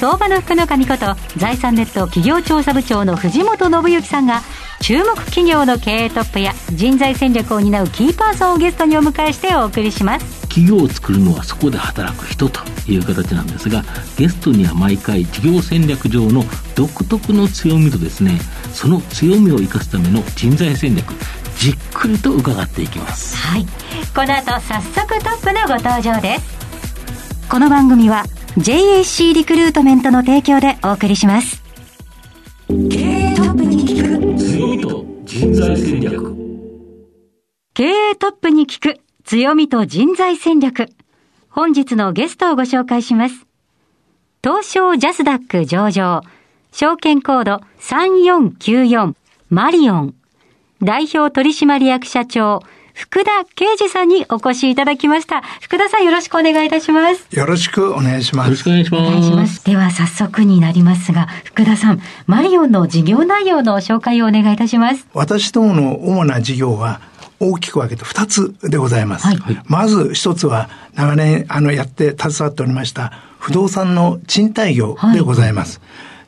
[0.00, 4.40] 相場の福の神こと財産ネット企業調査部長の藤本信之さんが
[4.80, 10.40] 注目企業の経営トップや人材戦略を担うキーパーソンをゲストにお迎えしてお送りします。
[10.48, 12.60] 企業を作るのはそこで働く人と
[12.90, 13.84] いう形なんですが
[14.16, 16.44] ゲストには毎回事業戦略上の
[16.74, 18.40] 独特の強みとですね
[18.72, 21.12] その強みを生かすための人材戦略
[21.58, 23.36] じっくりと伺っていきます。
[23.36, 23.66] はい。
[24.14, 26.58] この後早速トップのご登場です。
[27.50, 28.24] この番組は
[28.60, 31.62] JAC リクルートメントの提供でお送りします
[32.68, 36.40] 経営トップに聞く強みと人材戦略
[37.72, 40.88] 経営トップに聞く強みと人材戦略。
[41.48, 43.46] 本日のゲストをご紹介します。
[44.42, 46.22] 東証ジャスダック上場、
[46.72, 49.14] 証券コード3494
[49.48, 50.14] マリオン、
[50.82, 52.62] 代表取締役社長、
[53.00, 55.40] 福田啓二さんにお越しいただきました。
[55.62, 57.26] 福田さんよろしくお願いいたします。
[57.34, 58.46] よろしくお願いします。
[58.48, 59.64] よろしくお願いしますお願いします。
[59.64, 65.06] では早速になりますが、福田さん、マリオンの事業内容の紹介をお願いいたします。
[65.14, 67.00] 私どもの主な事業は
[67.38, 69.26] 大きく分けて2つでございます。
[69.26, 75.80] はいまず一つは長年あのやって携わっておりました不動産の賃貸業でございます。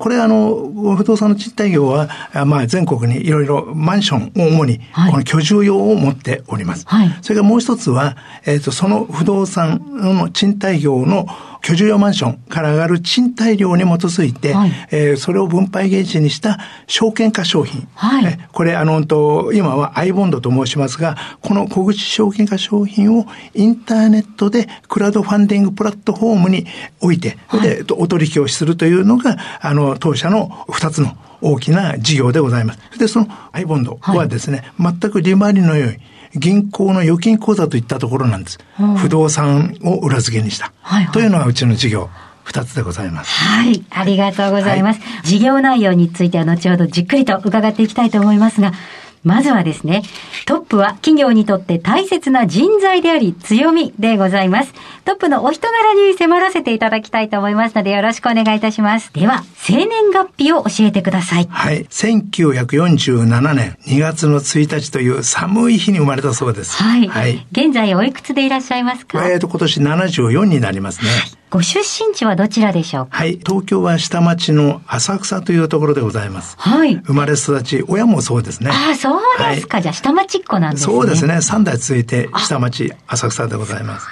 [0.02, 6.84] これあの、不動産の賃貸業は、あまあ全国にいろいろマンションを主に、はいこの居住用を持っております。
[6.88, 11.26] はいそれからもう一つは、えっ、と、その不動産の賃貸業の
[11.62, 17.88] 居住用マンションから上がる賃貸料に基づいて、はいえーそれを分配原資にした証券化商品。
[17.94, 26.66] はいえこれ、あの、うんと今は i ボンドと申しますが、この小口証券化商品をインターネットでクラウドファンディングプラットフォームに
[27.00, 32.98] 置いて、で、お取引をするというのが、あの、当社の二つの大きな事業でございます。
[32.98, 35.98] で、その i ボンドはですね、全く利回りの良い、
[36.34, 38.58] 銀行の預金口座といったところなんです。
[38.98, 40.72] 不動産を裏付けにした。
[40.80, 42.10] はいはいというのがうちの事業、
[42.44, 43.30] 二つでございます。
[43.30, 45.00] はい、ありがとうございます。
[45.24, 48.72] 事業内容については後ほどじっくりと伺っていきたいと思いますが、
[49.24, 50.02] まずはですね、
[50.46, 54.72] トップは企業にとって大切な人材であり強みでございます。
[55.04, 59.12] トップのお人柄に迫らせていただきたいと思いますのでよろしくお願いいたします。
[59.12, 61.46] では、生年月日を教えてください。
[61.48, 61.84] はい。
[61.84, 66.82] 1947年2月の1日という寒い日に生まれたそうです。
[66.82, 67.06] はい。
[67.06, 67.46] はい。
[67.52, 71.41] 現在おいくつでいらっしゃいますか、えーと、今年74になりますね。
[71.52, 73.16] ご出身地はどちらでしょうか？
[73.18, 73.32] はい。
[73.32, 76.56] 東京は下町の浅草というところでございます。
[76.58, 76.94] はい。
[76.94, 78.70] 生まれ育ち、親もそうですね。
[78.70, 79.20] ああ、そう
[79.54, 79.82] ですか。
[79.82, 80.94] じゃあ、下町っ子なんですね。
[80.94, 81.34] そうですね。
[81.34, 84.08] 3代続いて下町、浅草でございます。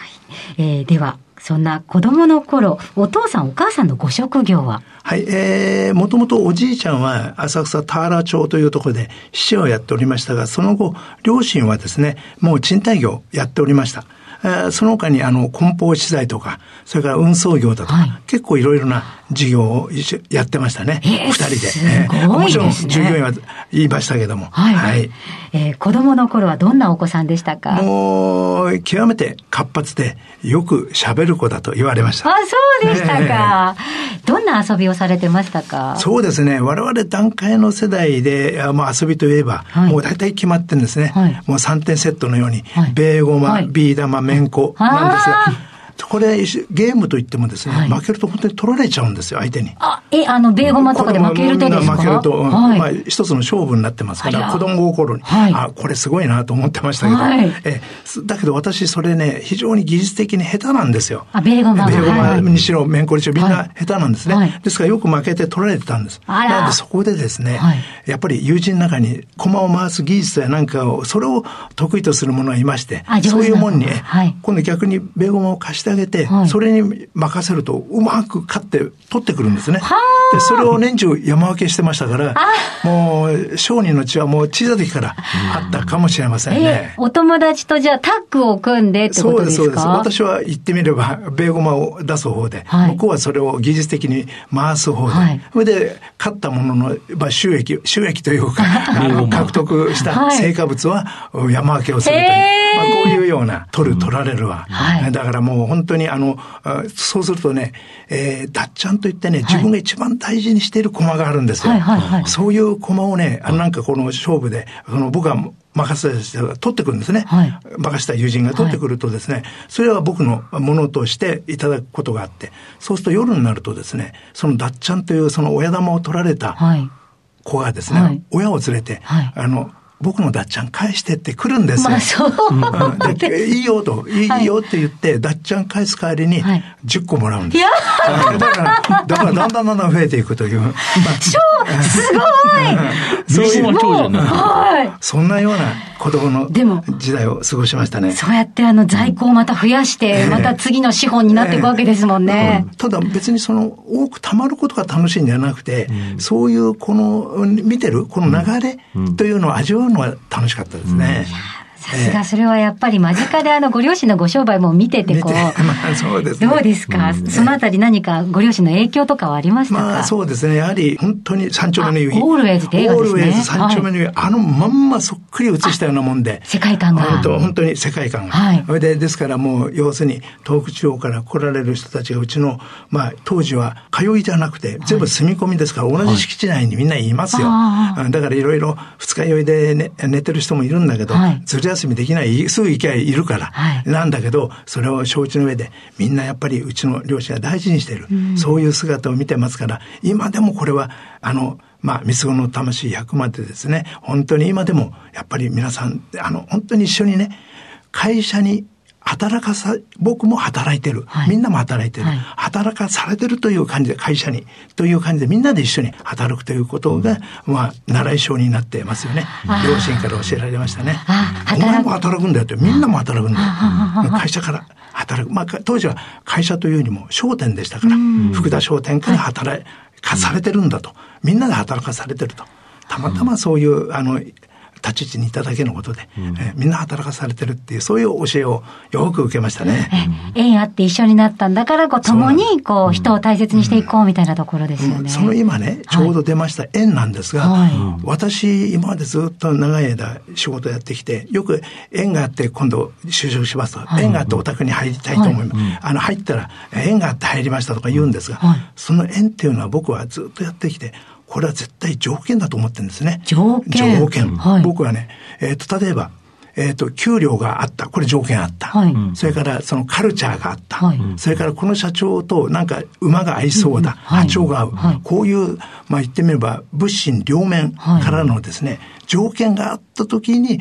[0.58, 4.82] えーでは、そんな子供の頃、お父さんお母さんのご職業は？
[5.02, 14.04] はい、えー、もともとおじいちゃんは浅草田原町というところで市をやっておりましたが、その後、両親はですね、もう賃貸業をやっておりました。
[14.42, 19.02] えーその他にあの梱包資材とか、それから運送業だとか、はい結構いろいろな
[19.32, 21.00] 事業を一緒やってましたね。
[21.04, 21.56] えー二人で。
[21.56, 21.78] す
[22.08, 23.32] ごいねもちろん従業員は
[23.72, 24.46] 言いましたけども。
[24.52, 25.10] はい。
[25.52, 27.72] えー子供の頃はどんなお子さんでしたか？
[27.82, 32.30] もう、極めて活発で、よく喋る子だと言われました。
[32.30, 32.34] あ、
[32.82, 33.76] そうでしたか。
[34.26, 35.96] どんな遊びをされてましたか？
[35.98, 36.60] そうですね。
[36.60, 41.06] 我々段階の世代で、あまあ遊びといえば、はいもう大体決まってるんですね。
[41.08, 45.69] はいもう3点セットのように、はいベーゴマ、はいビー玉、めんこなんですが、
[46.10, 47.88] これ、ゲームといってもですね、はい。
[47.88, 49.70] 負けると本当に取られちゃうんですよ、相手に。
[49.78, 51.96] あ、え、あの、ベーゴマとかで負けるとですか？
[51.96, 52.78] 負けると、うんはい。
[52.78, 55.54] まあ、一つの勝負になってますから、子供心に、はい。
[55.54, 57.52] あ、これすごいなと思ってましたけど、はい。
[57.64, 61.26] えすだけど私それね、非常に技術的に下手なんですよ。
[61.32, 61.86] あベーゴマが。
[61.86, 62.42] ベーゴはい。
[62.42, 63.70] マにしろ、めんこにしろ、みんはない。
[63.78, 64.34] 下手なんですね。
[64.34, 64.60] はい。
[64.64, 66.20] ですからよく負けて取られてたんです。
[66.26, 67.78] なのでそこでですね、はい。
[68.06, 71.44] やっぱり友人の中に駒を回す技術やなんかを、それを
[71.76, 74.34] 得意とする者がいましてそういうもんに、はい。
[74.42, 76.48] 今度逆にベーゴマを貸してあげて、はい。
[76.48, 78.78] それに任せるとうまく勝って
[79.10, 79.78] 取ってくるんですね。
[79.78, 80.36] はあ。
[80.36, 82.34] で、それを年中山分けしてましたから、
[82.84, 85.16] もう商人の血はもう小さい時から
[85.54, 86.94] あったかもしれませんえね。
[86.96, 90.20] お友達とじゃあタッグを組んでってこそうです、とですかそうです。
[90.20, 92.92] 私は言ってみれば、ベーゴマを出す方で、はい。
[92.92, 95.40] 向こうはそれを技術的に回す方で、はい。
[95.52, 98.62] それで、勝ったものの、まあ、収益、収益というか、
[98.96, 100.36] あの、獲得したはい。
[100.36, 102.28] 成果物は山分けをするという、
[102.76, 105.12] まあ、こういうような、取る、取られるは、はい。
[105.12, 107.72] だからもう本当にあの、あそうするとね、
[108.08, 111.72] えー、ダッチャンといってね、自分が一番大事にしている駒があるんですよ。
[111.72, 112.26] はいはいはい。
[112.26, 115.36] そういう駒をね、あのなんかこの勝負で、その僕は
[115.74, 117.24] 任せた人が取ってくるんですね。
[117.26, 117.58] はい。
[117.78, 126.90] 任せた友人が取ってくるとですね、それは僕のものとしていただくことがあって、そうすると夜になるとですね、そのダッチャンというその親玉を取られたはい。
[127.44, 128.22] 子がですね、はい。
[128.30, 129.32] 親を連れて、はい。
[129.34, 129.70] あの、
[130.00, 131.90] 僕のダッチャン返してって来るんですよ。
[131.90, 132.32] まあ、そう。
[132.50, 137.58] うんでいいよと、いいはいよって言って、ダッチャン返す代わりにはい10個もらうんです。
[137.58, 140.60] いやはいだから、だからだんだんだんだん増えていくという。
[140.62, 140.72] まあ
[141.82, 142.20] すご
[142.60, 142.80] い
[143.28, 145.58] そういう貧乏長者になるはそんなような
[145.98, 148.12] 子供のでも時代を過ごしましたねい。。
[148.12, 152.66] そうやってあの在庫をまた増やして、また次の資本になっていくわけですもんね。
[152.78, 155.88] ただ別にその多く貯まることが楽しいんじゃなくて、
[156.18, 158.78] そういうこのうん見てるこの流れ
[159.16, 161.26] というのを味わうのは楽しかったですね。
[161.80, 166.46] さすがそれはやっぱり間近であのご両親のご商売も見ててこう、そうですね。
[166.46, 170.56] どうですか、そのあたり何かご両親の影響とかはありましたか、まあそうですね。
[170.56, 172.18] やはり本当に三丁目の夕日。
[172.18, 173.10] あオールウェイズって映画ですね。
[173.10, 174.12] オールウェイズ三丁目の夕日。
[174.14, 176.42] あのまんまそっくり映したようなもんで。
[176.44, 177.02] 世界観が。
[177.02, 178.32] 本当、本当に世界観が。
[178.32, 178.64] はい。
[178.66, 182.60] それで、ですからもう、要するに、東北地方から来られる人たちがうちの、
[182.90, 187.46] まあ、当時は通いじゃなくて、全部住み込みですから、同じ敷地内にみんないますよ。
[187.48, 188.10] あうん。
[188.10, 191.42] だからいろいろ二日酔いで、ね、寝てる人もいるんだけど、はい。
[191.44, 193.46] ずる休みできない、すぐ行きゃいるから。
[193.46, 198.06] はいなんだけど、それを承知の上で、みんなやっぱりうちの両親が大事にしている。
[198.36, 200.90] そういう姿を見てますから、今でもこれは、
[201.20, 207.30] あの、まあ、三つ子の魂100までですね、本当に今でも、やっぱり皆さん、あの、本当に一緒にね、
[207.90, 208.66] 会社に
[209.10, 211.02] 働かさ、僕も働いてる。
[211.06, 214.46] はいみんなも働いてる、はい働かされてるという感じで、会社に、
[214.76, 219.26] という感じで、みんなで一緒に働くということが、まあ、習い性になってますよね。
[219.66, 221.54] 両親から教えられましたねあ。
[221.56, 224.10] お前も働くんだよって、みんなも働くんだよ。
[224.16, 225.32] 会社から働く。
[225.32, 227.96] まあ、か当時は会社というよりも商店でしたから、
[228.32, 229.64] 福田商店から働
[230.00, 230.92] かされてるんだと。
[231.22, 232.44] みんなで働かされてると。
[232.88, 234.20] たまたまそういう、あの、
[234.82, 239.88] 立ち位置にいただけのことで、えーみんな働かされてるっていう、そういう教えをよく受けましたね。
[240.34, 245.08] 縁あって一緒になったんだから、こう、共に、こう、人を大切にしていこうみたいなところですよね。
[245.08, 247.70] その今ね、ちょうど出ました縁なんですが、はい。
[248.04, 251.62] 私、今までずっと長い間仕事やってきて、よく
[251.92, 254.04] 縁があって今度就職しますと、はい。
[254.04, 255.60] 縁があってお宅に入りたいと思います。
[255.82, 258.58] あの、入ったら、縁があって入りましたとか言うんですが、はい。
[258.76, 260.92] その縁っていうのは僕はずっとやってきて、
[261.30, 263.22] これは絶対条件だと思ってるんですね。
[263.24, 264.36] 条件条件。
[264.36, 265.08] はい僕はね、
[265.40, 266.10] えっ、と、例えば、
[266.56, 267.88] えっ、と、給料があった。
[267.88, 268.66] これ条件あった。
[268.66, 270.78] はいそれから、そのカルチャーがあった。
[270.78, 273.92] はいそれから、この社長となんか馬が合いそうだ。
[273.92, 274.70] はい波長が合う。
[274.72, 275.56] はいこういう、
[275.86, 280.58] まあ言ってみれば、物心両面からのですね、条件があった時に、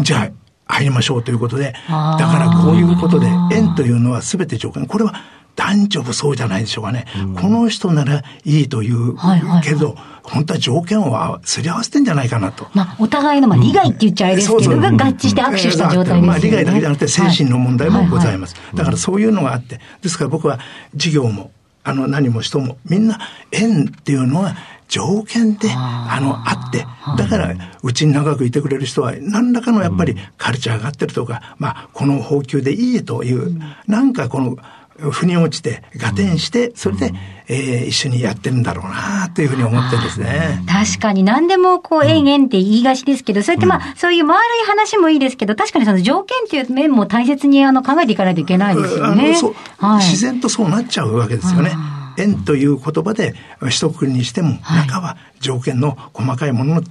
[0.00, 4.86] じゃあ、入りましょうということで、だからこういうことで、縁というのは全て条件。
[4.86, 5.14] これは
[5.56, 7.06] 男女もそうじゃないでしょうかね。
[7.40, 9.62] この人ならいいというはいはいはい。
[9.62, 12.66] けど、本当は条件をすり合わせてんじゃないかなと。
[12.74, 14.80] まあ、お互いの、まあ、利害って言っちゃあれですけど、そうそう。
[14.80, 16.26] が合致して握手した状態ですよね。
[16.26, 18.56] まあ、利害だけじゃなくて精神の問題もございまます。
[18.74, 20.58] だからそういうのがあって、ですから僕は
[20.94, 21.50] 事業も、
[21.84, 23.18] あの何も人も、みんな
[23.52, 24.56] 縁っていうのは
[24.88, 26.86] 条件で、あの、あって、
[27.16, 34.56] だから、うちに長くいてくれる人は、何らかのやっぱりカルチャーがあってるとか、まあ、この方給でいいという、なんかこの、
[34.98, 37.12] 腑に落ちて、合点して、それで、
[37.48, 40.62] えー一緒にやってるんだろうなというふうに思ってですね。
[40.66, 49.36] 確かに何でもこう、縁縁って言いがちですけど、そうやってまあ、そういう丸い話もいいですけど、確かにその条件っていう面も大切にあの考えていかないといけないですよね。
[49.78, 50.04] はい。
[50.04, 51.72] 自然とそうなっちゃうわけですよね。
[52.18, 53.34] 縁という言葉で
[53.68, 56.82] 一括りにしても、はい中は条件の細かいものの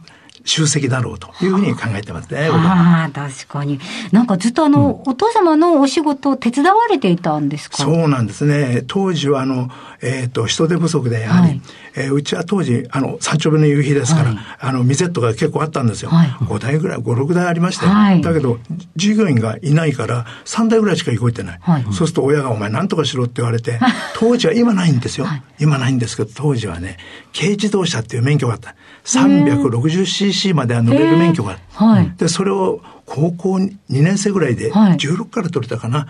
[0.45, 2.47] 集積だろうというふうに考えてますね。
[2.51, 3.79] ああ、確かに。
[4.11, 7.77] なんかずっとあの、お父様のお仕事を手伝われていたんですか？
[7.77, 8.83] そうなんですね。
[8.87, 9.69] 当時はあの、
[10.05, 11.62] えっ、と、人手不足で、やはり、はい
[11.97, 16.09] えーうちは当時、あの、三丁目の夕日ですから、はいあの、ミゼットが結構あったんですよ。
[16.09, 18.59] はい5台ぐらい、5、6台ありまして、はいだけど、
[18.95, 21.59] 従業員がいないから、3台ぐらいしか動いてない。
[21.62, 23.79] はいそうすると親がお前何とかしろって言われて、
[24.15, 25.25] 当時は今ないんですよ。
[25.25, 26.97] はい今ないんですけど、当時はね、
[27.33, 28.75] 軽自動車っていう免許があった。
[29.05, 31.59] 360cc までは乗れる免許がある。
[31.74, 36.07] はいで、それを高校2年生ぐらいで、はい16から取れたかな。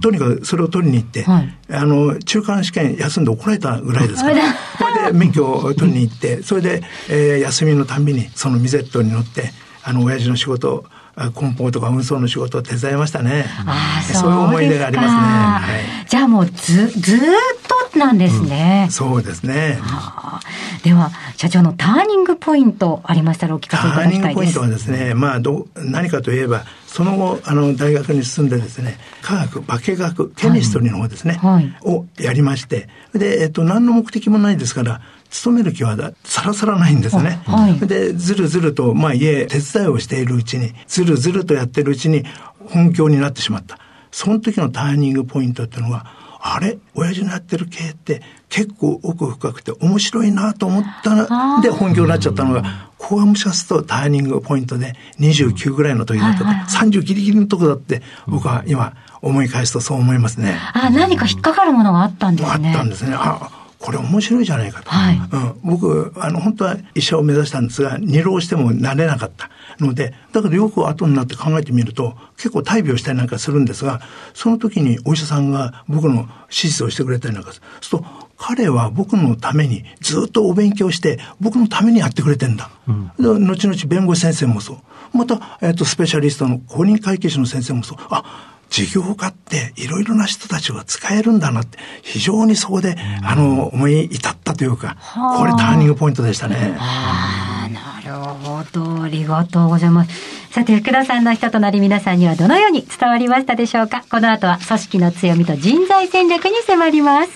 [0.00, 4.36] とにかくそれを取りに行って、はいあの、中間試験休んで怒られたぐらいですから。
[4.78, 9.52] それで免許を取りに行って、それで、えー休みのたんびにそのミゼットに乗って、
[9.82, 13.44] あの、親父の仕事を、あ梱包とか運送の仕事を手伝いましたね。
[13.66, 15.12] ああ、そういう思い出がありますね。
[15.12, 16.06] かはい。
[16.08, 17.20] じゃあもうず、ずーっ
[17.66, 18.88] となんですね。
[18.90, 19.78] そうですね。
[19.80, 20.40] はあ
[20.82, 24.54] では、社長のターニングポイントありましたらお聞かせいたターニングポインだきたいです。
[24.54, 37.42] トはですね、まあどう、何かといえば、その後、あの、大学に進んでですね、科学、化学、ケミストリーの方ですね、はい、をやりまして、で、えっと、何の目的もないですから、勤める気はさらさらないんですね。
[37.46, 42.24] はい、で、ずるずると、まあ家、手伝いをしているうちに、ずるずるとやってるうちに
[42.66, 43.78] 本業になってしまった。
[44.10, 46.06] その時のターニングポイントっていうのは、
[46.54, 46.78] あれ？
[46.94, 60.56] 親父のやってる系って結構奥深くて面白いなと思ったら、で本業になっちゃったのが、ここがもしかするとターニングポイントで29ぐらいの時だった30ギリギリのとこだって、僕は今思い返すとそう思いますね。
[60.74, 62.68] あ、何か引っかかるものがあったんですね。
[62.68, 63.14] あったんですね。
[63.14, 64.90] あこれ面白いじゃないかと。
[64.90, 74.00] はい、うん、僕、あの、本当は医者を目指したんですが、二浪してもなれなかったので、だけどよく後になって考えてみると、結構大病したりなんかするんですが、
[74.34, 77.66] その時にお医者さんが僕の手術をしてくれたりなんかする。
[77.90, 78.04] と、
[78.36, 82.70] 彼は僕のためにずっとお勉強して、僕のためにやってくれてんだ。
[82.88, 83.12] うん、
[83.46, 85.16] 後々弁護士先生もそう。
[85.16, 87.98] また、えっ、ー、と、スペシャリストの公認会計士の先生もそう。
[88.10, 94.96] あ、事業家っていろいろな人たちが使えるんだなって、非常にそこで、あの、思い至ったというか、
[95.38, 96.76] これターニングポイントでしたね。
[96.78, 98.12] ああ、なる
[98.44, 99.02] ほど。
[99.02, 100.10] ありがとうございます。
[100.50, 104.04] さて、福田さんの人となり皆さんにはどのように伝わりましたでしょうか？
[104.10, 107.30] この後は組織の強みと人材戦略に迫ります。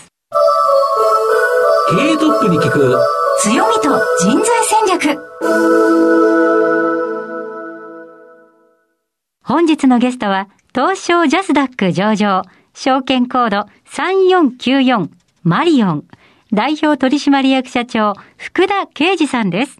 [1.90, 2.96] 経営トップに聞く
[3.40, 5.18] 強みと人材戦略。
[9.44, 15.10] 本日のゲストは、東証ジャスダック上場、証券コード3494
[15.42, 16.04] マリオン、
[16.50, 19.78] 代表取締役社長、福田啓二さんです。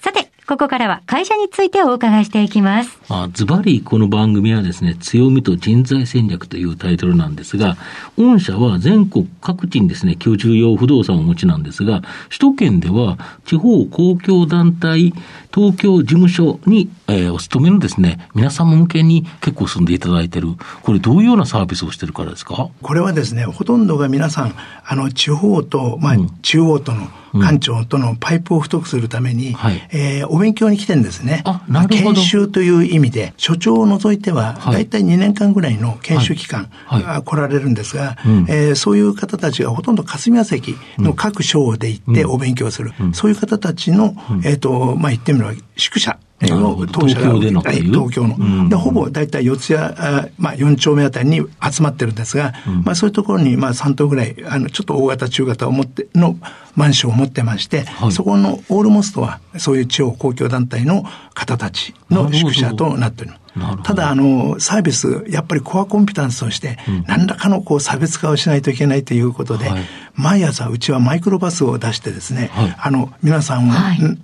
[0.00, 2.98] さて、ここからは会社についてお伺いしていきます。
[3.08, 7.78] あズバリこの番組はですね、強みと人材戦略というタイトルなんですが、
[8.18, 15.14] 御社は全国各地にですね、居住用不動産をお持ちなんですが、首都圏では地方公共団体
[15.50, 20.48] 東京事務所に、えー、お勤めのですね、皆様向けに結構住んでいただいてる。
[20.82, 22.68] これどういうようなサービスをしてるからですか？
[22.82, 27.08] これはですね、ほとんどが皆さん、あの、地方と、まあ、うん、中央との、
[27.40, 31.42] 官庁とのパイプを太くするために、はい、えー、お勉強に来てるんですね。
[31.44, 32.14] あ、なるほど。
[32.14, 38.16] 研修という意味で、所長を除いては、大体2年間ぐらいの研修期間が来られるんですが、
[38.48, 42.92] えー、そういう方たちがほとんど霞が関の各省で行ってお勉強する。
[42.98, 46.18] うん、そういう方たちの、えっ、ー、と、まあ、言ってみれば、宿舎。
[46.33, 56.36] の当社が東京での、東京の、うん、でほぼ大体四谷あ、まあ、4丁目あたりに集まってるんですが、うん、まあ、そういうところにまあ3棟ぐらいあのちょっと大型中型を持っての
[56.74, 63.43] マンションを持ってまして、はい、そこのオールモストはそういう地方公共団体の方たちの宿舎となっております。
[63.84, 69.82] ただ、あの、サービス、やっぱりコアコンピタンスとして、何らかのこう差別化をしないといけないということで、はい、
[70.14, 73.72] 毎朝うちはマイクロバスを出してですね、はい、あの、皆さんを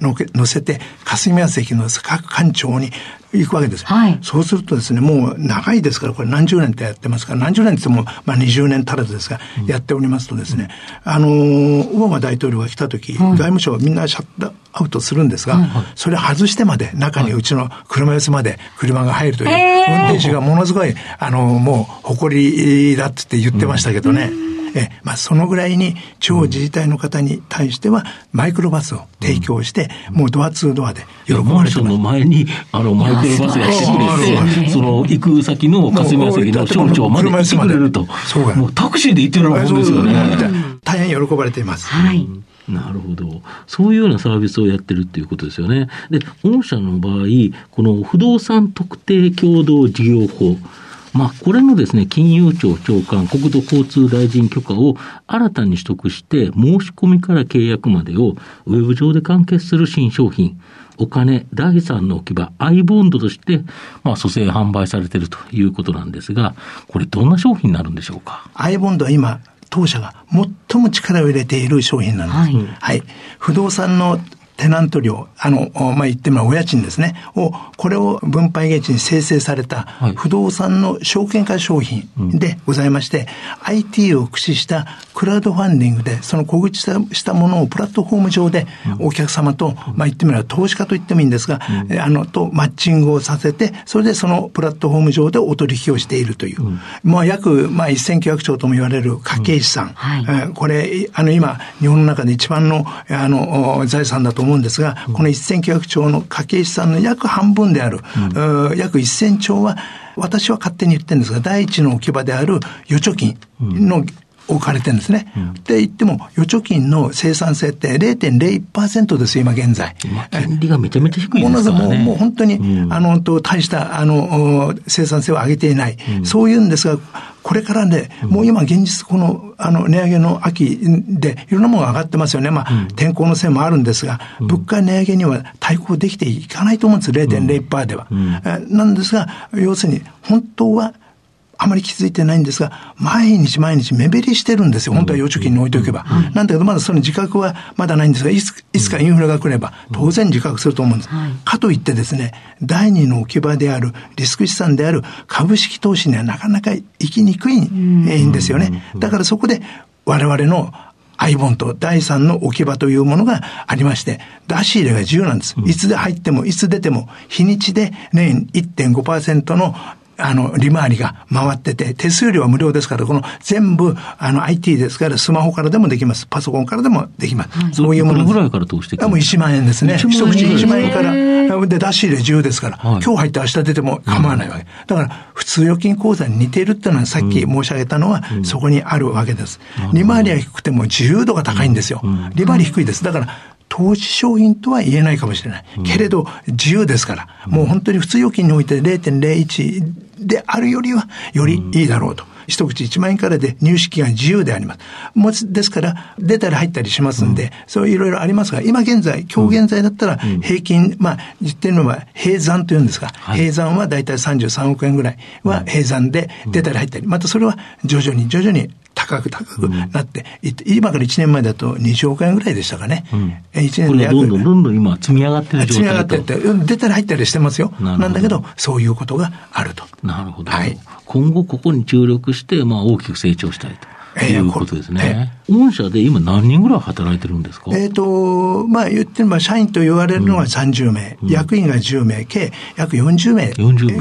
[0.00, 2.90] のけ、乗せて、霞が関の各官庁に
[3.32, 3.86] 行くわけです。
[3.86, 10.68] はい、そうするとですね、もう長いですから、これ何十年ってやってますから、何十年って言っても、まあ20年足らずですが、うん、やっておりますとですね、
[11.04, 11.28] あの、
[11.80, 15.58] オバマ大統領が来た時、外務省はみんなシャットアウトするんですが、
[15.94, 24.30] それ外してまで、中にうちの車寄せまで車が入るという、運転手がものすごい、あの、もう、誇りだって言ってましたけどね。
[24.32, 38.06] うんえまあ、そのぐらいに地方自治体の方に対しては、マイクロバスを提供して、もうドアツードアで喜ばれてマンションの前に、あの、マイクロバスが来てくれて、その、行く先の霞が関の省庁まで行ってくれると。
[38.26, 40.80] そうもうタクシーで行ってるようなもんですよね。
[40.84, 41.86] 大変喜ばれています。
[41.86, 42.26] はい。
[42.68, 43.42] なるほど。
[43.66, 45.88] そういうようなサービスをやってるっていうことですよね。
[46.10, 47.24] で、御社の場合、
[47.70, 50.56] この不動産特定共同事業法、
[51.12, 58.36] まあ、これのですね、金融庁長官、国土交通大臣許可を新たに取得して、申し込みから契約までを
[58.66, 60.60] ウェブ上で完結する新商品、
[60.98, 63.62] お金、第三の置き場、アイボンドとして、
[64.04, 66.54] まあ、蘇生販売されているということなんですが、
[66.88, 68.48] これどんな商品になるんでしょうか？
[68.54, 70.14] アイボンドは今、当社が
[70.68, 72.56] 最も力を入れている商品なんです。
[72.56, 73.02] はい、はい。
[73.38, 74.20] 不動産の
[74.60, 79.84] テナント料、あの、まあ、言ってみればお家賃ですね、を、これを分配月に生成された
[80.16, 83.26] 不動産の証券化商品でございまして、
[83.58, 88.66] はい、IT を駆使したクラウドファンディングで、その小口したものをプラットフォーム上で
[88.98, 108.00] お客様と、まあ、言ってみれば投資家と言ってもいいんですが、うん、あの、とマッチングをさせて、それでそのプラットフォーム上でお取引をしているという、うん、まあ、約、まあ、1900兆とも言われる家計資産、うんはい、これ、あの、今、日本の中で一番の、あの、財産だと思思うんですが、この1900兆の家計資産の約半分である、
[108.34, 109.76] うん、約1000兆は、
[110.16, 112.58] 私は勝手に言ってるんですが、第一の置き場である
[112.90, 114.04] 預貯金の、
[114.50, 115.32] 置かれてるんですね。
[115.36, 119.94] うん、って言っても、預貯金の生産性って0.01%です、今現在。
[120.04, 121.98] 今、金利がめちゃめちゃ低いですからね。
[121.98, 125.96] もうもう本当に、うん、あの、大した、あの、生産性を上げていない。
[126.18, 126.98] うん、そういうんですが、
[127.42, 130.78] これからね、もう今現実この、あの、値上げの秋
[131.08, 132.50] で、いろんなものが上がってますよね。
[132.50, 138.06] まあ、天候のせいもあるんですが、物価値上げには対抗できていかないと思うんです、0.01%では。
[138.68, 140.94] なんですが、要するに、本当は
[141.62, 144.94] あまり気づいてないんですが、毎日毎日目減りしてるんですよ。
[144.94, 146.06] 本当は預貯金に置いておけば。
[146.32, 151.10] なんだけど、まだその自覚はまだないんですが、いついつかインフレが来れば、当然自覚すると思うんです。
[151.44, 158.82] かといってですね、第二の置き場である、リスク資産である株式投資にはなかなか行きにくいんですよね。
[158.96, 159.60] だからそこで、
[160.06, 160.72] 我々の
[161.18, 165.54] アイボンと第三の置き場というものがありまして、出し入れが自由なんです。
[165.66, 169.76] いつで入っても、いつ出ても、日にちで年1.5%の
[170.20, 176.26] あの、利回りが回ってて、手数料は無料ですから、この全部、あの、IT ですから、スマホからでもできます。
[176.26, 177.58] パソコンからでもできます。
[177.58, 178.24] はい、そういうもの。
[178.24, 179.96] ぐらいから通してもう1万円ですね。
[179.96, 181.12] 一口1万円から、
[181.66, 184.66] で、出し入れ自由ですから、はい、今日入って明日出ても構わないわけ。
[184.86, 189.60] だから、普通預金口座に似ているっていうのは、さっき申し上げたのは、そこにあるわけです。
[189.92, 192.02] 利回りは低くても自由度が高いんですよ。
[192.34, 193.02] 利回り低いです。
[193.04, 193.28] だから、
[193.70, 195.64] 投資商品とは言えないかもしれない。
[195.84, 202.24] けれど、自由ですから、もう本当に普通預金において0.01であるよりは、よりいいだろうと。
[202.50, 204.80] 一口1万円からで入式が自由であります。
[205.14, 218.70] もうですから、出たり入ったりしますんで、うん、そういろいろありますが、今現在、今日現在だったら、平均、まあ、言ってるのは、平山というんですが、はい、平山はだいたい33億円ぐらいは平山で出たり入ったり、またそれは徐々に徐々に
[219.06, 220.24] 高く高くなって
[220.66, 223.04] 今から1年前だと20億円ぐらいでしたかね。
[223.12, 227.72] うん、1年でどんどんどんどん今積み上がってる状態積み上がってって、出たり入ったりしてますよ。
[227.80, 229.84] なんだけど、そういうことがあると。
[230.02, 230.50] なるほど。
[230.50, 233.88] はい、今後ここに注力して、まあ大きく成長したいと。
[234.18, 235.32] いうことですね。
[235.48, 237.70] 御社で今何人ぐらい働いてるんですか？
[237.76, 243.50] えっ、ー、と、まあ言ってみれば社員と言われるのは30名、うん、役員が10名、計約40名。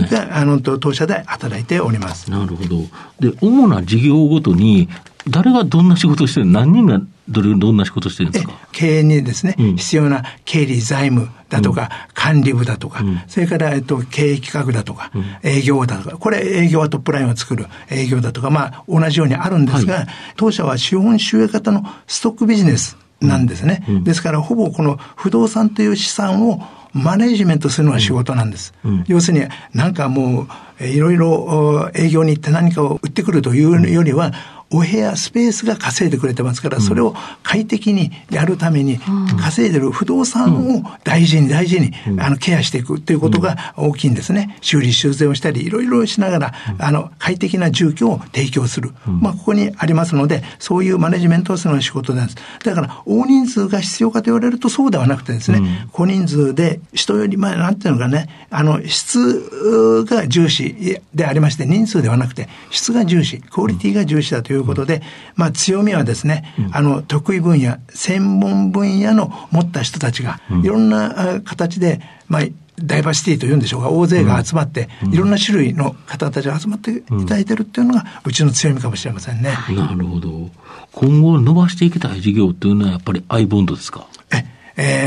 [0.10, 2.30] が、あの、当社で働いております。
[2.32, 2.82] なるほど。
[3.20, 4.89] で、主な事業ごとに
[5.28, 8.54] 誰がどんな仕事をしてる何人がどれどんな仕事してるんですか？
[8.72, 15.12] 経営にですね、うん、必要な経理財務だとか、うん、管理部だとか、うん、それから、えっと、経営企画だとか、
[15.44, 23.84] 営業だとか、これ営業はトップラインを作る営業だとか、まあ同じようにあるんですが、はい、当社は資本収益型のストックビジネスなんですね。
[24.04, 26.62] ですから、ほぼこの不動産という資産を
[26.94, 28.74] マネジメントするのが仕事なんです。
[29.08, 30.48] 要するに、なんかも
[30.80, 34.32] う、いろいろ営業に行って何かを売ってくるというよりは、
[34.71, 38.99] お部屋、スペースが稼いでくれてますから、それを快適にやるために、
[39.41, 44.58] 稼いでる不動産を大事に大事に、あの、ケアしていくということが大きいんですね。
[44.62, 48.91] 修理修繕をしたり、いろいろしながら、あの、快適な住居を提供する。
[49.05, 52.38] まあ、ここにありますので、そういうマネジメントをするのが仕事なんです。
[52.63, 65.02] だから、大人数が必要かと言われるとそうではなくてですね、小人数で人より、まあ、なんていうのかね、あの、質が重視でありまして、人数ではなくて、質が重視、クオリティが重視だといういうことで、
[65.36, 72.41] まあ強みはですね、あの、得意分野、専門分野の持った人たちが、いろんな形で、まあ、
[72.82, 79.52] ダイバーシティというんでしょうか、大勢が集まって、いろんな種類の方たちが集まっていただいてるっていうのが、うちの強みかもしれませんね。
[79.76, 80.50] なるほど。
[80.93, 84.08] 今後伸ばしていきたい事業っていうのは、やっぱりアイボンドですか？
[84.32, 84.45] え、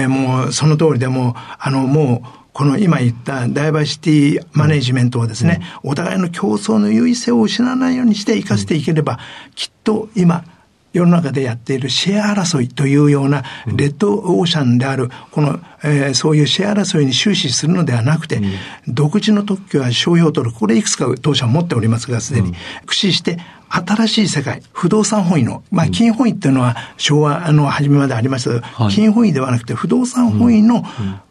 [0.02, 10.44] えー、もう、その通りでもあの、もう、この今言ったダイバーシティマネジメントはですね、うん、お互いの競争の優位性を失わないようにして生かしていければ、うん、きっと今、
[10.92, 18.40] 世の中でやっているシェア争いというようなレッドオーシャンである、この、えー、そういうシェア争いに終始するのではなくて、う
[18.90, 30.84] ん、独自の特許や商標登録、これいくつか当社は持っておりますが、すでに、駆使して新しい世界、不動産本位の、まあ、金本位っていうのは昭和の初めまでありましたけど、はい、金本位ではなくて不動産本位の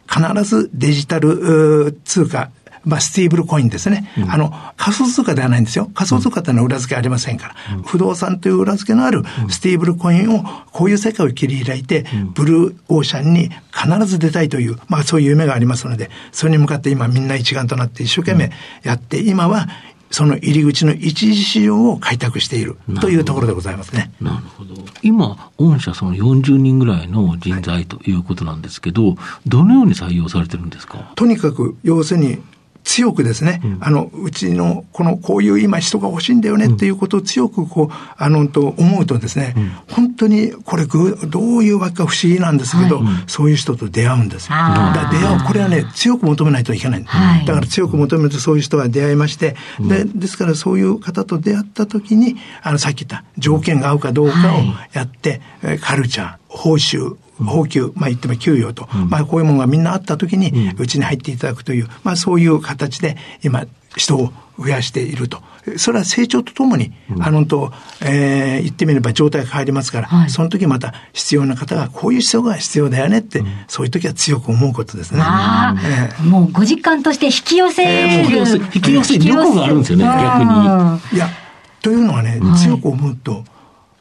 [0.08, 2.50] 必ずデジタル通貨、
[2.84, 5.90] まあ、スティーブルコインですね、うん、あの、仮想通貨ではないんですよ。
[5.94, 7.76] 仮想通貨っていうのは裏付けありませんから。
[7.76, 18.50] うん、不動産という裏付けのあるスティーブルコインを、こういう世界を切り開いて、ブルーオーシャンに必ず出たいという、まあそういう夢がありますので、それに向かって今みんな一丸となって一生懸命
[18.82, 19.68] やって、今は
[20.10, 22.76] その入り口の一次市場を開拓している。
[23.00, 24.12] というところでございますね。
[24.20, 24.74] なるほど。
[25.02, 29.16] 今、御社その40人ぐらいの人材ということなんですけど、はい、
[29.46, 31.12] どのように採用されてるんですか？
[31.16, 32.38] とにかく、要するに、
[32.84, 44.52] 強くですね、うん、あの、うちの、この、こういう今人が欲しいんだよねっていうことを強くこう、あの、と思うとですね、うん、本当にこれどういうわけか不思議なんですけど、はい、そういう人と出会うんですよ。
[44.52, 47.04] だ出会う、これはね、強く求めないといけない。
[47.04, 54.58] はい、だから強く求めるとそういう人が出会いまして、で、ですからそういう方と出会った時に、あの、さっき言った条件が合うかどうかを
[54.92, 57.16] やって、はい、カルチャー、報酬、
[57.50, 65.42] 報給、まあ言っても給与と、まあこういうものがみんなあった時に、うちに入っていただくという、まあそういう形で今、人を増やしていると。
[65.76, 75.20] それは成長とともに、あのと、えー、言ってみれば状態が変わりますから、はい、その時また必要な方が、こういう人が必要だよねって、うん、そういう時は強く思うことですね。
[75.22, 77.90] あえー、もうご実感として引き寄せる。
[77.90, 81.16] えー、引き寄せ、力があるんですよね、逆に。
[81.16, 81.28] いや、
[81.80, 83.44] というのはね、強く思うと、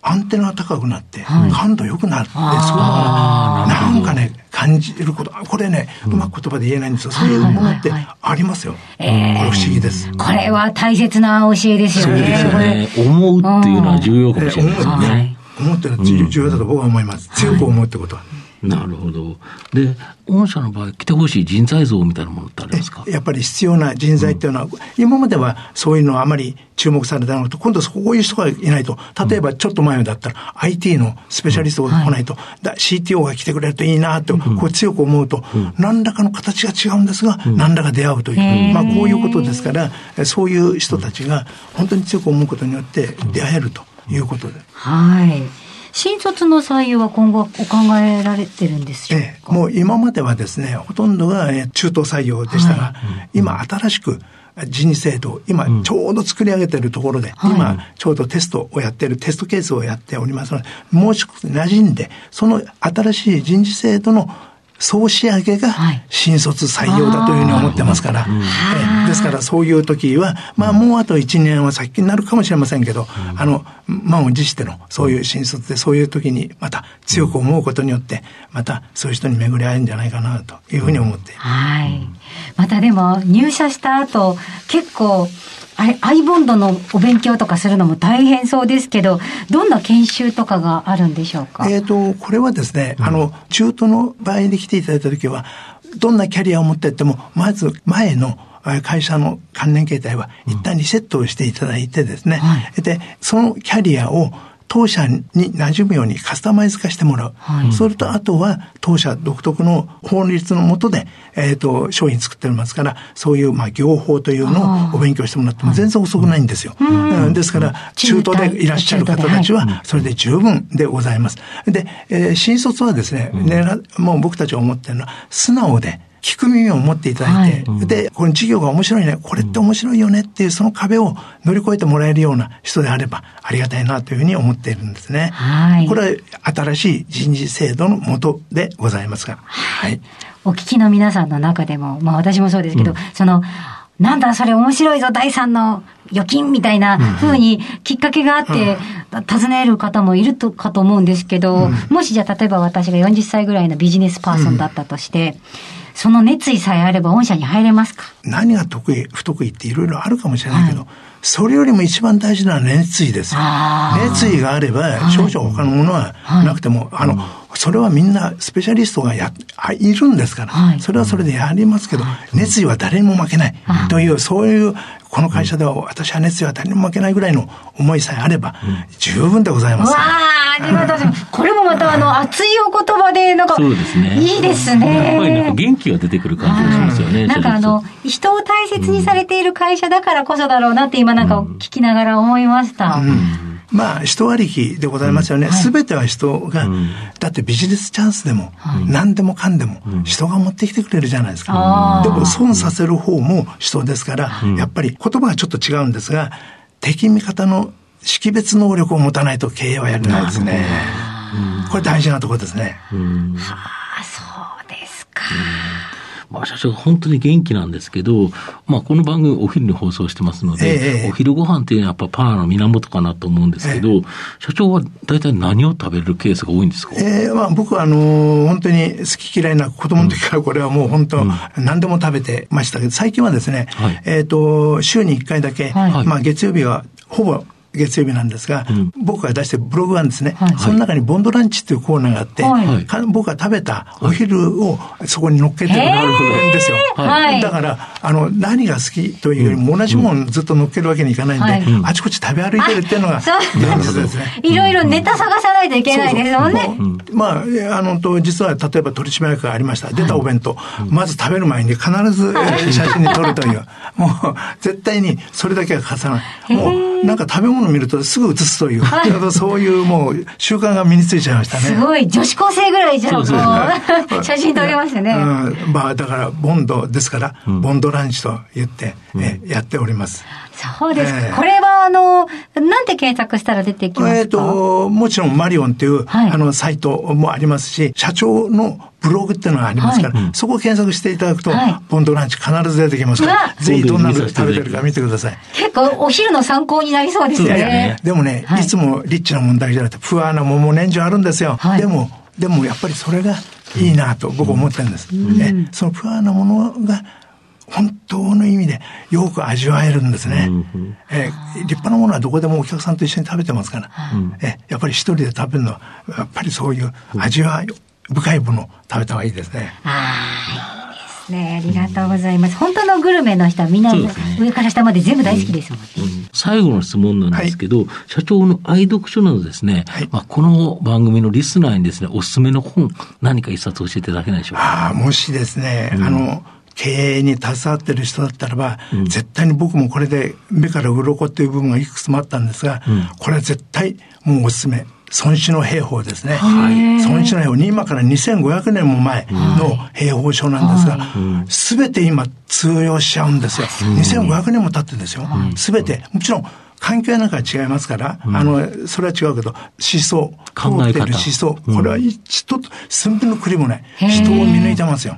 [0.04, 7.12] アンテナが高くなって、感度良くなるって、そうなんかね、感じること、これね、うまく言葉で言えないんですよ。
[7.12, 8.74] そういうものってありますよ。
[8.74, 10.12] これ不思議です。
[10.18, 12.20] これは大切な教えですよね。
[12.52, 13.10] そうですよね。
[13.10, 15.38] 思うっていうのは重要かもしれないですね。
[15.60, 17.30] 思うっていうのは重要だと僕は思います。
[17.36, 18.24] 強く思うってことは。
[18.62, 19.38] なるほど。
[19.74, 19.96] で、
[20.28, 23.04] 御社の場合、来てほしい人材像みたいなものってありますか？
[23.08, 28.98] やっぱり必要な人材っていうのは、うん、今まではそういうのはあまり注目されてなくて、今度こういう人がいないと、
[29.30, 32.40] 例えばちょっと前だったら、IT のスペシャリストが来ないと、うん。
[32.40, 38.36] はい、CTO が来てくれるといいなと、こう強く思うと、うん、何らかの形が違うんですが、何らか出会うとい
[38.72, 39.92] う、まあこういうことですから、
[40.26, 44.54] そういう人たちが本当に強く思うことによって出会えるということで。
[44.74, 45.42] はい。
[45.94, 52.94] 新卒の採用は今後お考えられてるんですよ、ええ、もう今まではですね、ほとんどが中途採用でしたが、は
[53.26, 54.20] い、今新しく
[54.68, 64.30] 人事制度、今ちょうど作り上げているところで、うん、今ちょうどテストをやってる、テストケースをやっておりますので、もう少し馴染んで、その新しい人事制度の
[64.82, 65.76] 総仕上げが
[66.10, 81.48] 新卒採用だというふうに思ってますから、はい、ですからそういう時は、まあもうあと1年は先になるかもしれませんけど、うん、あの、満を持してのそういう新卒でそういう時にまた強く思うことによって、またそういう人に巡り合えるんじゃないかなというふうに思っています。
[81.48, 82.08] はい。
[82.58, 85.28] またでも入社した後、結構
[85.78, 91.68] アイボンドのお勉強とかするのも大変そうですけど、どんな研修とかがあるんでしょうか？
[91.70, 95.46] えっ、と、これはですね、うん、あの、中途の場合で来ていただいたときは、
[95.98, 98.38] どんなキャリアを持っていっても、まず前の
[98.84, 102.48] 会社の関連形態は一旦リセットをしていただいてですね、うん。
[102.48, 104.32] はい、で、そのキャリアを
[104.72, 107.34] 当社に馴染むようにカスタマイズ化してもらう。
[107.36, 116.74] はい、それとあとは当社独特の法律のもとで、えっ、ー、と、商品作ってますから、そういう、まあ、業法というのをお勉強してもらっても全然遅くないんですよ。
[116.80, 121.38] うん、ですから、中途でいらっしゃる方たちは、それで十分でございます。
[121.66, 123.66] で、えー、新卒はですね、ね
[123.98, 135.32] もう僕たちが思ってるのは、素直で、聞く耳を持っていただいて、はい、で、この事業が面白いね、これって面白いよねっていうその壁を乗り越えてもらえるような人であればありがたいなというふうに思っているんですね。
[135.34, 135.88] はい。
[135.88, 139.38] これは新しい人事制度のもとでございますが。
[139.38, 140.00] はい。
[140.46, 143.42] お聞きの皆さんの中でも、まあ私もそうですけど、うん、その、
[144.00, 148.78] なんだそれ面白いぞ第三の預金みたいな風にきっかけがあって、
[149.28, 155.38] 尋ねる方もいるとかと思うんですけど、もしじゃあ例えば私が40歳ぐらいのビジネスパーソンだったとして、
[156.02, 158.06] その熱意さえあれば御社に入れますか？
[158.24, 160.88] 何が得意、不得意っていろいろあるかもしれないけど、はい、
[161.22, 163.36] それよりも一番大事なのは熱意です。
[164.10, 169.32] 熱意があれば、少々他のものはなくても、はい、あの、それはみんなスペシャリストがや、
[169.80, 172.04] いるんですから、はい、それはそれでやりますけど、
[172.34, 173.56] 熱意は誰にも負けない。
[173.90, 174.74] という、そういう
[175.12, 178.56] この会社では私は熱意は誰にも負けないぐらいの思いさえあれば、
[178.98, 179.92] 十分でございます。
[179.92, 181.26] わあ、ありがとうございます。
[181.30, 184.18] これもまたあの、熱いお言葉で、なんか、そうですね。
[184.18, 185.06] いいですね。
[185.08, 187.28] やっぱりなんか元気が出てくる感じがしますよね。
[187.28, 192.96] なんかあの、人を大切にされている会社だからこそだろうなって今なんか聞きながら思いました。
[192.96, 195.50] うんまあ、人ありきでございますよね。
[195.50, 196.68] す、べ、ては人が、
[197.20, 198.52] だってビジネスチャンスでも、
[198.88, 202.02] 何でもかんでも、人が持ってきてくれるじゃないですか。
[202.04, 206.32] でも、損させる方も人ですから、やっぱり言葉がちょっと違うんですが、
[206.82, 207.72] 敵味方の
[208.04, 210.66] 識別能力を持たないと経営はやれないですね。
[211.72, 212.78] これ大事なところですね。
[213.38, 213.56] は
[214.00, 214.22] あ、そ
[214.66, 215.24] うですか。
[216.32, 218.30] まあ、社長本当に元気なんですけど、
[218.66, 224.02] まあ、この番組お昼に放送してますので、えお昼ご飯っていうのはやっぱパワーの源かなと思うんですけど、え、
[224.40, 226.96] 社長は大体何を食べるケースが多いんですか？
[226.98, 231.26] えー、まあ、僕はあのー、本当に好き嫌いな子供の時からこれはもう本当、
[231.58, 238.92] 何でも食べてましたけど、最近はですね、はい、えっ、ー、と、週に1回だけ、はい、まあ、月曜日はほぼ月曜日なんですが、うん。
[238.98, 240.58] 僕が出してるブログがあるんですね、はい。
[240.58, 242.86] その中にボンドランチっていうコーナーがあって、はい。
[242.86, 246.78] か僕が食べたお昼をそこに乗っけてるんですよ。
[246.96, 247.42] はい。
[247.42, 251.82] だから、あの、何が好きというよりも同じものをずっと乗っけるわけにいかないんで、はい。
[251.86, 253.40] あちこち食べ歩いてるっていうのがあそう。
[253.56, 254.42] 現実ですね。
[254.44, 256.78] いろいろネタ探さないといけないですもんね。
[257.14, 259.90] まあ、えあの、と、実は、例えば取締役がありました。
[259.92, 260.58] 出たお弁当。
[260.90, 263.66] まず食べる前に必ずえー写真に撮るという。
[263.96, 264.12] もう、
[264.60, 266.54] 絶対にそれだけは貸さない。
[266.54, 271.64] もう、なんか食べ物見るとすぐ写すという、そういうもう習慣が身についちゃいましたね。
[271.64, 273.26] すごい、女子高生ぐらいじゃん。
[274.24, 275.12] 写真撮れますね。
[275.12, 280.26] うん、まあ、だから、ボンドですから、ボンドランチと言って、えやっております。
[280.80, 281.20] そうですか。
[281.20, 284.20] ええこれは、あの、なんて検索したら出てきますか？
[284.20, 291.76] えっ、と、もちろんマリオンっていう、はいあの、サイトもありますし、社長のブログっていうのがありますから、そこを検索していただくと、はい。
[291.90, 295.38] ボンドランチ必ず出てきますから、ぜひどんなの食べてるか見てください。
[295.54, 297.60] 結構、お昼の参考になりそうですいやい。
[297.60, 297.98] やね。
[298.04, 298.64] でもね、はい。
[298.64, 301.58] い、つもリッチな問題じゃなくて、プアなもんも年中あるんですよ。
[301.60, 301.82] はい。
[301.82, 303.36] でも、でもやっぱりそれが
[303.76, 305.12] いいなと僕思ってるんです。
[305.12, 305.68] ね。
[305.72, 307.04] そのプアなものが、
[307.68, 310.50] 本当の意味でよく味わえるんですね。
[311.10, 313.90] えー立派なものはどこでもお客さんと一緒に食べてますから、
[314.42, 315.82] えやっぱり一人で食べるのは、
[316.18, 317.68] やっぱりそういう味わい
[318.14, 319.74] 深いものを食べた方がいいですね。
[319.84, 321.62] ああ、いいですね。
[321.64, 322.58] ありがとうございます。
[322.58, 325.88] 本当のグルメの人はみんな上から下まで全部大好きですもんね。
[326.34, 332.90] 最後の質問なんですけど、社長の愛読書などですね、はいまあ、この番組のリスナーにですね、おすすめの本、
[333.22, 334.88] 何か一冊教えていただけないでしょうか？
[334.88, 336.44] ああ、もしですね、あの、
[336.74, 342.82] 経営に携わってる人だったらば、絶対に僕もこれで目から鱗っていう部分がいくつもあったんですが、
[343.20, 344.86] これは絶対もうおすすめ。
[345.24, 346.40] 孫子の兵法ですね。
[346.42, 353.68] 孫子の兵法、今から2500年も前の兵法書なんですが、すべて今通用しちゃうんですよ。
[353.68, 355.28] 2500年も経ってですよ。
[355.56, 356.46] すべて、もちろん、
[356.80, 363.84] 環境なんかは違いますから、あの、それは違うけど、思想、通ってる思想、これは一つ、寸分の栗もない。
[363.98, 365.18] 人を見抜いてますよ。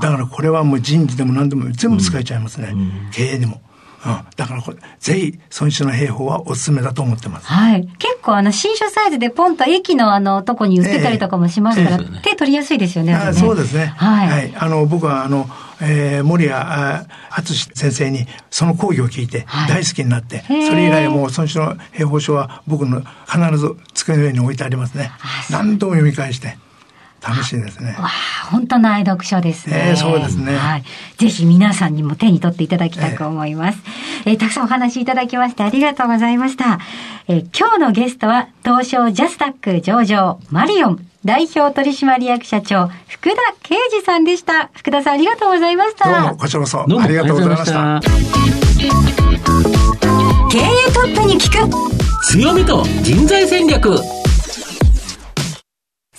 [0.00, 2.74] だからこれはもう人事でも何でも全部使えちゃいますね。
[3.12, 3.60] 経営でも。
[4.06, 7.46] うん、だからこれ、ぜひ、孫子の兵法はおすすめだと思ってます。
[7.46, 7.86] はい。
[7.98, 13.14] 結構あの、新書サイズでポンと駅のあの、とこに売ってたりとかもしますから、ええそうですよね手取りやすいですよね。
[13.14, 13.86] あれねそうですね。
[13.96, 14.54] はい。
[14.56, 15.48] あの、僕は、あの、
[15.80, 25.10] えー、森谷あ敦先生にその講義を聞いてはい大好きになって、へーそれ以来もう孫子の兵法書は僕の必ず机の上に置いてありますね。
[25.50, 26.56] 何度も読み返して
[27.28, 27.96] 楽しいですね。
[27.98, 28.10] わあ、
[28.50, 29.86] 本当の愛読書ですね。
[29.88, 30.84] ええそうですねはい。
[31.18, 33.78] ぜひ皆さんにも手に取っていただきたく思います。
[34.26, 36.78] えーたくさんお話いただきましてありがとうございました。
[37.28, 44.70] えー今日のゲストは、東証ジャスタック上場、マリオン、代表取締役社長、福田啓二さんでした。
[44.74, 46.08] 福田さんありがとうございました。
[46.08, 48.00] どうも、こちらこそどうもありがとうございました。
[50.50, 53.98] 経営トップに聞く強みと人材戦略。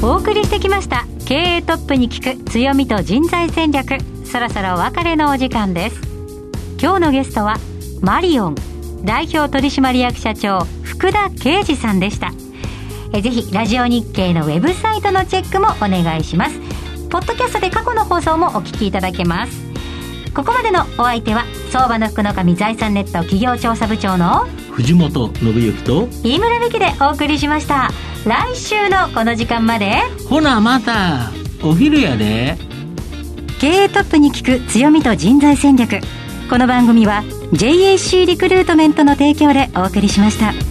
[0.00, 1.06] お送りしてきました。
[1.26, 3.98] 経営トップに聞く強みと人材戦略。
[4.24, 6.00] そろそろお別れのお時間です。
[6.80, 7.56] 今日のゲストは
[8.00, 8.54] マリオン。
[9.02, 12.30] 代表取締役社長福田啓二さんでした。
[13.12, 16.60] えぜひラジオ日経のウェブサイトのチェックもお願いします。
[17.10, 19.52] ポッドキャストで過去の放送もお聞きいただけます。
[20.32, 24.46] ここまでのお相手は相場の福の神財産ネット企業調査部長の
[24.78, 27.90] 藤本信之と、飯村美希でお送りしました
[28.24, 29.90] 来週のこの時間まで
[30.28, 31.32] ほなまた、
[31.64, 32.56] お昼やで。
[33.58, 35.98] 経営トップに聞く強みと人材戦略
[36.48, 40.67] この番組は JAC リクルートメントの提供でお送りしました。